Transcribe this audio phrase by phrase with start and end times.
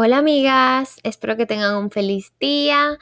[0.00, 2.98] Hola amigas, espero que tengan un feliz día.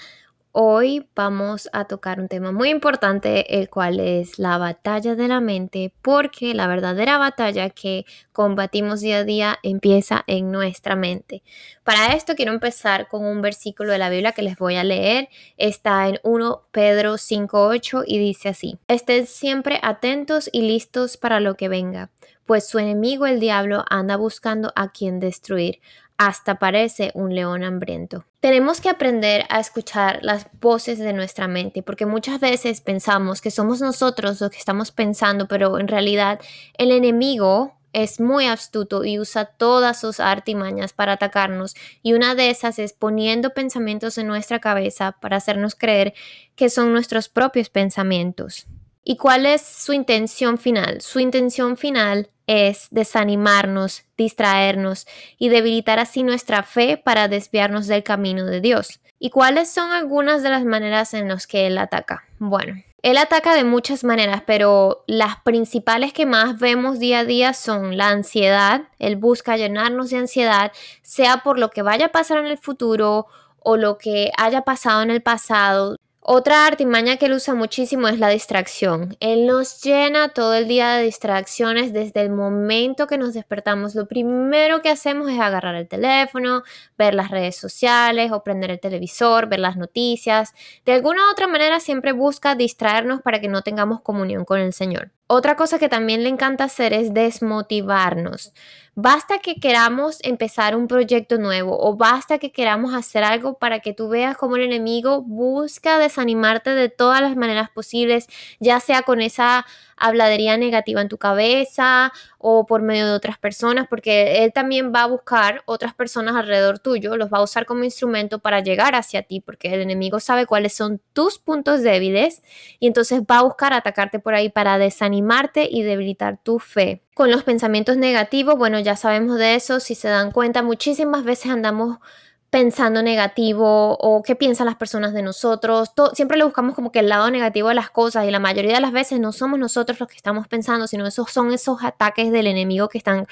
[0.53, 5.43] Hoy vamos a tocar un tema muy importante, el cual es la batalla de la
[5.43, 11.43] mente, porque la verdadera batalla que combatimos día a día empieza en nuestra mente.
[11.85, 15.29] Para esto quiero empezar con un versículo de la Biblia que les voy a leer.
[15.59, 21.57] Está en 1 Pedro 5.8 y dice así, estén siempre atentos y listos para lo
[21.57, 22.09] que venga,
[22.47, 25.81] pues su enemigo el diablo anda buscando a quien destruir
[26.19, 28.25] hasta parece un león hambriento.
[28.41, 33.51] Tenemos que aprender a escuchar las voces de nuestra mente, porque muchas veces pensamos que
[33.51, 36.41] somos nosotros los que estamos pensando, pero en realidad
[36.79, 42.51] el enemigo es muy astuto y usa todas sus artimañas para atacarnos y una de
[42.51, 46.13] esas es poniendo pensamientos en nuestra cabeza para hacernos creer
[46.57, 48.67] que son nuestros propios pensamientos.
[49.03, 51.01] ¿Y cuál es su intención final?
[51.01, 55.07] Su intención final es desanimarnos, distraernos
[55.39, 59.01] y debilitar así nuestra fe para desviarnos del camino de Dios.
[59.19, 62.25] ¿Y cuáles son algunas de las maneras en las que Él ataca?
[62.39, 67.55] Bueno, Él ataca de muchas maneras, pero las principales que más vemos día a día
[67.55, 68.83] son la ansiedad.
[68.99, 70.73] Él busca llenarnos de ansiedad,
[71.03, 73.27] sea por lo que vaya a pasar en el futuro
[73.59, 75.97] o lo que haya pasado en el pasado,
[76.29, 79.17] otra artimaña que él usa muchísimo es la distracción.
[79.21, 83.95] Él nos llena todo el día de distracciones desde el momento que nos despertamos.
[83.95, 86.65] Lo primero que hacemos es agarrar el teléfono,
[86.99, 90.53] ver las redes sociales o prender el televisor, ver las noticias.
[90.85, 94.73] De alguna u otra manera siempre busca distraernos para que no tengamos comunión con el
[94.73, 95.13] Señor.
[95.29, 98.53] Otra cosa que también le encanta hacer es desmotivarnos.
[98.95, 103.93] Basta que queramos empezar un proyecto nuevo o basta que queramos hacer algo para que
[103.93, 108.27] tú veas cómo el enemigo busca desanimarte de todas las maneras posibles,
[108.61, 109.67] ya sea con esa
[109.99, 115.03] habladería negativa en tu cabeza o por medio de otras personas, porque él también va
[115.03, 119.23] a buscar otras personas alrededor tuyo, los va a usar como instrumento para llegar hacia
[119.23, 122.43] ti, porque el enemigo sabe cuáles son tus puntos débiles
[122.79, 125.16] y entonces va a buscar atacarte por ahí para desanimarte
[125.71, 127.03] y debilitar tu fe.
[127.15, 131.51] Con los pensamientos negativos, bueno, ya sabemos de eso, si se dan cuenta, muchísimas veces
[131.51, 131.99] andamos
[132.51, 135.93] pensando negativo o qué piensan las personas de nosotros.
[136.15, 138.81] siempre le buscamos como que el lado negativo de las cosas y la mayoría de
[138.81, 142.47] las veces no somos nosotros los que estamos pensando, sino esos son esos ataques del
[142.47, 143.27] enemigo que están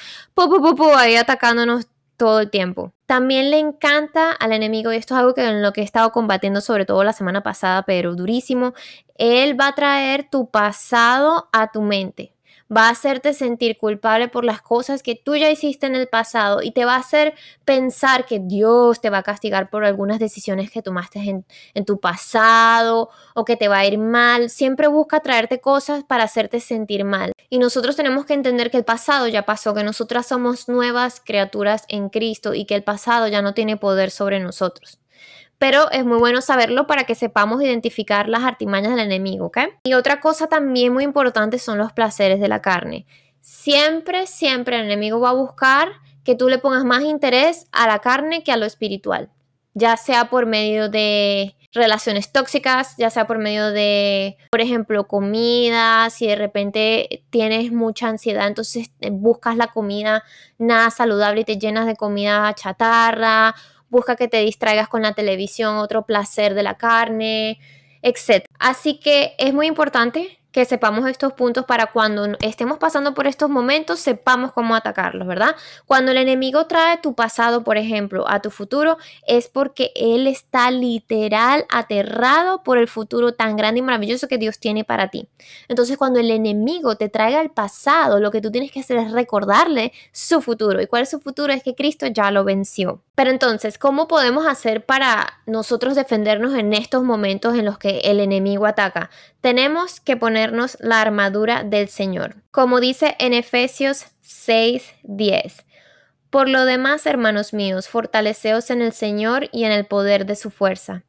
[0.98, 1.86] ahí atacándonos
[2.16, 2.92] todo el tiempo.
[3.06, 6.12] También le encanta al enemigo, y esto es algo que en lo que he estado
[6.12, 8.74] combatiendo sobre todo la semana pasada, pero durísimo,
[9.16, 12.33] él va a traer tu pasado a tu mente
[12.74, 16.62] va a hacerte sentir culpable por las cosas que tú ya hiciste en el pasado
[16.62, 20.70] y te va a hacer pensar que Dios te va a castigar por algunas decisiones
[20.70, 24.50] que tomaste en, en tu pasado o que te va a ir mal.
[24.50, 27.32] Siempre busca traerte cosas para hacerte sentir mal.
[27.50, 31.84] Y nosotros tenemos que entender que el pasado ya pasó, que nosotras somos nuevas criaturas
[31.88, 34.98] en Cristo y que el pasado ya no tiene poder sobre nosotros
[35.58, 39.58] pero es muy bueno saberlo para que sepamos identificar las artimañas del enemigo, ¿ok?
[39.84, 43.06] Y otra cosa también muy importante son los placeres de la carne.
[43.40, 45.88] Siempre, siempre el enemigo va a buscar
[46.24, 49.30] que tú le pongas más interés a la carne que a lo espiritual,
[49.74, 56.08] ya sea por medio de relaciones tóxicas, ya sea por medio de, por ejemplo, comida,
[56.08, 60.22] si de repente tienes mucha ansiedad, entonces buscas la comida
[60.56, 63.54] nada saludable y te llenas de comida chatarra
[63.94, 67.58] busca que te distraigas con la televisión, otro placer de la carne,
[68.02, 68.44] etc.
[68.58, 73.50] Así que es muy importante que sepamos estos puntos para cuando estemos pasando por estos
[73.50, 75.56] momentos, sepamos cómo atacarlos, ¿verdad?
[75.84, 80.70] Cuando el enemigo trae tu pasado, por ejemplo, a tu futuro, es porque él está
[80.70, 85.28] literal aterrado por el futuro tan grande y maravilloso que Dios tiene para ti.
[85.66, 89.10] Entonces, cuando el enemigo te traiga el pasado, lo que tú tienes que hacer es
[89.10, 90.80] recordarle su futuro.
[90.80, 91.52] ¿Y cuál es su futuro?
[91.52, 93.02] Es que Cristo ya lo venció.
[93.16, 98.20] Pero entonces, ¿cómo podemos hacer para nosotros defendernos en estos momentos en los que el
[98.20, 99.10] enemigo ataca?
[99.44, 102.36] Tenemos que poner la armadura del Señor.
[102.50, 105.66] Como dice en Efesios 6:10.
[106.30, 110.48] Por lo demás, hermanos míos, fortaleceos en el Señor y en el poder de su
[110.48, 111.02] fuerza.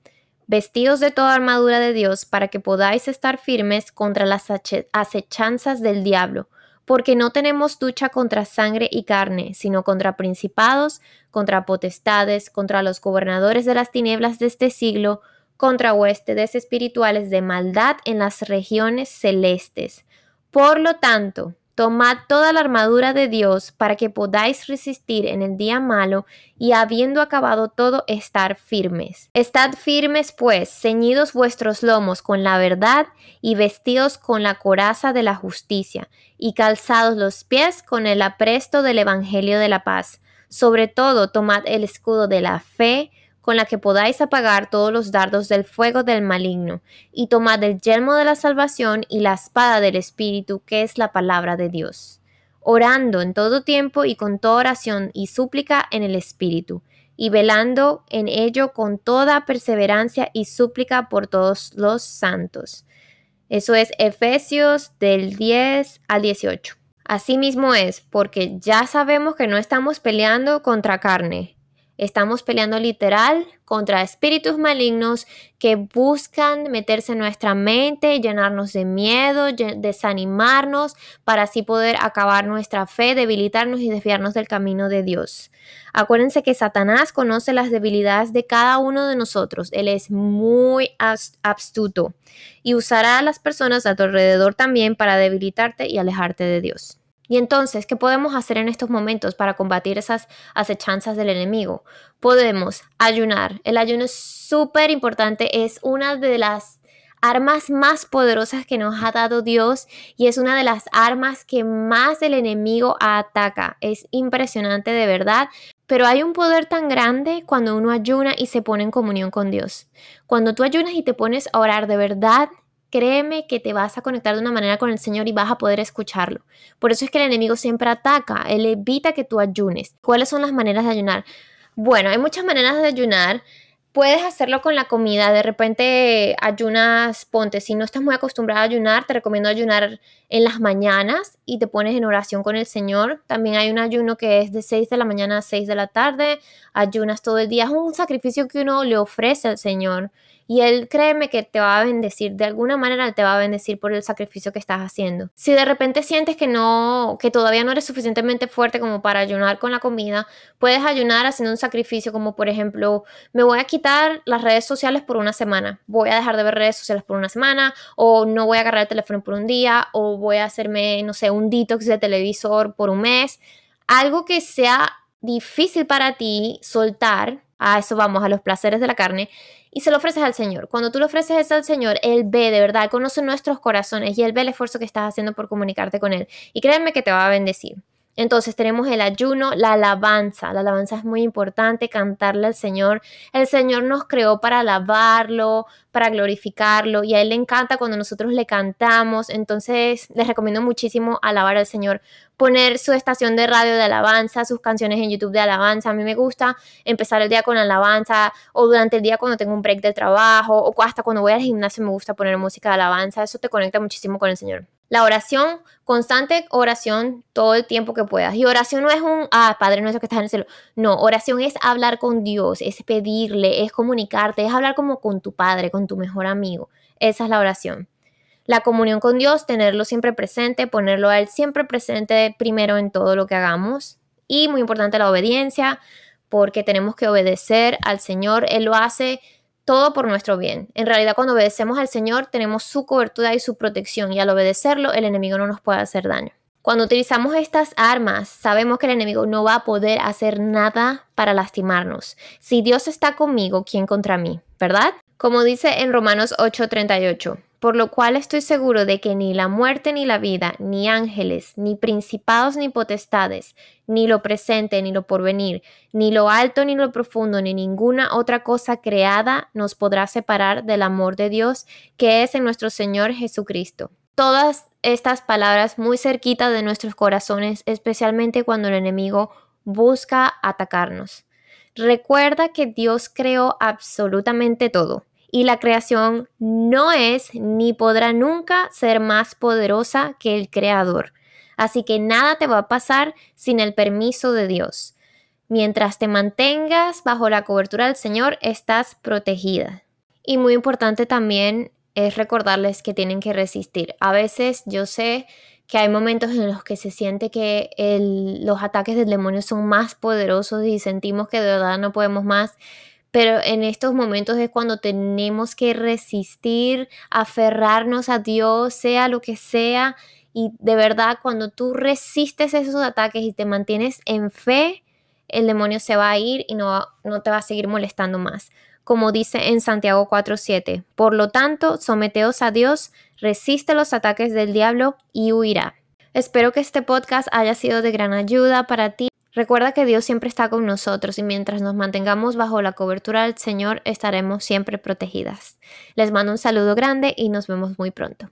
[0.47, 4.47] Vestidos de toda armadura de Dios para que podáis estar firmes contra las
[4.91, 6.49] acechanzas del diablo,
[6.83, 10.99] porque no tenemos lucha contra sangre y carne, sino contra principados,
[11.31, 15.21] contra potestades, contra los gobernadores de las tinieblas de este siglo,
[15.57, 20.05] contra huestes espirituales de maldad en las regiones celestes.
[20.51, 25.57] Por lo tanto, tomad toda la armadura de Dios para que podáis resistir en el
[25.57, 26.25] día malo
[26.57, 29.29] y habiendo acabado todo, estar firmes.
[29.33, 33.07] Estad firmes, pues, ceñidos vuestros lomos con la verdad
[33.41, 38.81] y vestidos con la coraza de la justicia y calzados los pies con el apresto
[38.81, 43.11] del Evangelio de la paz Sobre todo, tomad el escudo de la fe,
[43.45, 46.81] con la que podáis apagar todos los dardos del fuego del maligno,
[47.11, 51.11] y tomad el yelmo de la salvación y la espada del Espíritu, que es la
[51.11, 52.21] palabra de Dios,
[52.59, 56.81] orando en todo tiempo y con toda oración y súplica en el Espíritu,
[57.17, 62.83] y velando en ello con toda perseverancia y súplica por todos los santos.
[63.47, 66.77] Eso es Efesios del 10 al 18.
[67.03, 71.54] Asimismo es, porque ya sabemos que no estamos peleando contra carne,
[71.97, 75.25] estamos peleando literal contra espíritus malignos
[75.59, 79.47] que buscan meterse en nuestra mente, llenarnos de miedo,
[79.77, 85.51] desanimarnos, para así poder acabar nuestra fe, debilitarnos y desviarnos del camino de Dios.
[85.93, 89.69] Acuérdense que Satanás conoce las debilidades de cada uno de nosotros.
[89.71, 92.13] Él es muy astuto
[92.61, 96.99] y usará a las personas a tu alrededor también para debilitarte y alejarte de Dios.
[97.27, 101.83] Y entonces, ¿qué podemos hacer en estos momentos para combatir esas acechanzas del enemigo?
[102.19, 103.61] Podemos ayunar.
[103.63, 106.79] El ayuno es súper importante, es una de las
[107.21, 111.63] armas más poderosas que nos ha dado Dios y es una de las armas que
[111.63, 113.77] más el enemigo ataca.
[113.81, 115.49] Es impresionante de verdad,
[115.87, 119.49] pero hay un poder tan grande cuando uno ayuna y se pone en comunión con
[119.49, 119.87] Dios.
[120.27, 122.49] Cuando tú ayunas y te pones a orar de verdad,
[122.89, 125.57] créeme que te vas a conectar de una manera con el Señor y vas a
[125.57, 126.41] poder escucharlo.
[126.79, 129.95] Por eso es que el enemigo siempre ataca, él evita que tú ayunes.
[130.01, 131.25] ¿Cuáles son las maneras de ayunar?
[131.75, 133.43] Bueno, hay muchas maneras de ayunar.
[133.91, 138.63] Puedes hacerlo con la comida, de repente ayunas, ponte, si no estás muy acostumbrado a
[138.63, 143.23] ayunar, te recomiendo ayunar en las mañanas y te pones en oración con el Señor.
[143.25, 145.87] También hay un ayuno que es de 6 de la mañana a 6 de la
[145.87, 146.39] tarde,
[146.73, 150.11] ayunas todo el día, es un sacrificio que uno le ofrece al Señor
[150.47, 153.79] y Él créeme que te va a bendecir, de alguna manera te va a bendecir
[153.79, 155.29] por el sacrificio que estás haciendo.
[155.35, 159.59] Si de repente sientes que no, que todavía no eres suficientemente fuerte como para ayunar
[159.59, 160.27] con la comida,
[160.59, 163.03] puedes ayunar haciendo un sacrificio como por ejemplo,
[163.33, 166.55] me voy a quitar las redes sociales por una semana, voy a dejar de ver
[166.55, 169.87] redes sociales por una semana, o no voy a agarrar el teléfono por un día,
[169.93, 173.39] o voy a hacerme, no sé, un detox de televisor por un mes,
[173.87, 174.91] algo que sea
[175.21, 179.29] difícil para ti soltar, a eso vamos, a los placeres de la carne,
[179.71, 180.69] y se lo ofreces al Señor.
[180.69, 184.23] Cuando tú lo ofreces eso al Señor, Él ve de verdad, conoce nuestros corazones y
[184.23, 186.27] Él ve el esfuerzo que estás haciendo por comunicarte con Él.
[186.53, 187.77] Y créeme que te va a bendecir.
[188.17, 190.53] Entonces tenemos el ayuno, la alabanza.
[190.53, 193.01] La alabanza es muy importante, cantarle al Señor.
[193.33, 198.31] El Señor nos creó para alabarlo, para glorificarlo y a Él le encanta cuando nosotros
[198.31, 199.29] le cantamos.
[199.29, 202.01] Entonces les recomiendo muchísimo alabar al Señor.
[202.37, 205.89] Poner su estación de radio de alabanza, sus canciones en YouTube de alabanza.
[205.89, 209.53] A mí me gusta empezar el día con alabanza o durante el día cuando tengo
[209.53, 212.75] un break del trabajo o hasta cuando voy al gimnasio me gusta poner música de
[212.75, 213.23] alabanza.
[213.23, 214.74] Eso te conecta muchísimo con el Señor.
[214.89, 218.35] La oración, constante oración todo el tiempo que puedas.
[218.35, 220.45] Y oración no es un, ah, Padre nuestro que estás en el cielo.
[220.75, 225.31] No, oración es hablar con Dios, es pedirle, es comunicarte, es hablar como con tu
[225.31, 226.69] Padre, con tu mejor amigo.
[226.99, 227.87] Esa es la oración.
[228.45, 233.15] La comunión con Dios, tenerlo siempre presente, ponerlo a Él siempre presente primero en todo
[233.15, 233.97] lo que hagamos.
[234.27, 235.79] Y muy importante la obediencia,
[236.29, 238.45] porque tenemos que obedecer al Señor.
[238.49, 239.19] Él lo hace
[239.65, 240.69] todo por nuestro bien.
[240.75, 244.93] En realidad, cuando obedecemos al Señor, tenemos su cobertura y su protección, y al obedecerlo,
[244.93, 246.31] el enemigo no nos puede hacer daño.
[246.61, 251.33] Cuando utilizamos estas armas, sabemos que el enemigo no va a poder hacer nada para
[251.33, 252.17] lastimarnos.
[252.39, 254.39] Si Dios está conmigo, ¿quién contra mí?
[254.59, 254.93] ¿Verdad?
[255.17, 259.91] Como dice en Romanos 8:38, por lo cual estoy seguro de que ni la muerte
[259.91, 263.55] ni la vida, ni ángeles, ni principados ni potestades,
[263.87, 268.43] ni lo presente ni lo porvenir, ni lo alto ni lo profundo, ni ninguna otra
[268.43, 271.65] cosa creada nos podrá separar del amor de Dios
[271.97, 273.89] que es en nuestro Señor Jesucristo.
[274.13, 279.31] Todas estas palabras muy cerquita de nuestros corazones, especialmente cuando el enemigo
[279.63, 281.25] busca atacarnos.
[281.73, 285.03] Recuerda que Dios creó absolutamente todo
[285.35, 291.11] y la creación no es ni podrá nunca ser más poderosa que el creador.
[291.57, 294.95] Así que nada te va a pasar sin el permiso de Dios.
[295.49, 299.83] Mientras te mantengas bajo la cobertura del Señor, estás protegida.
[300.23, 303.93] Y muy importante también es recordarles que tienen que resistir.
[303.99, 305.27] A veces yo sé
[305.67, 307.71] que hay momentos en los que se siente que
[308.39, 312.55] los ataques del demonio son más poderosos y sentimos que de verdad no podemos más
[313.15, 319.37] pero en estos momentos es cuando tenemos que resistir, aferrarnos a Dios, sea lo que
[319.37, 319.95] sea.
[320.33, 324.83] Y de verdad, cuando tú resistes esos ataques y te mantienes en fe,
[325.29, 328.51] el demonio se va a ir y no, no te va a seguir molestando más.
[328.83, 332.91] Como dice en Santiago 4:7, por lo tanto, someteos a Dios,
[333.21, 335.75] resiste los ataques del diablo y huirá.
[336.13, 340.29] Espero que este podcast haya sido de gran ayuda para ti Recuerda que Dios siempre
[340.29, 345.59] está con nosotros y mientras nos mantengamos bajo la cobertura del Señor estaremos siempre protegidas.
[345.95, 348.31] Les mando un saludo grande y nos vemos muy pronto.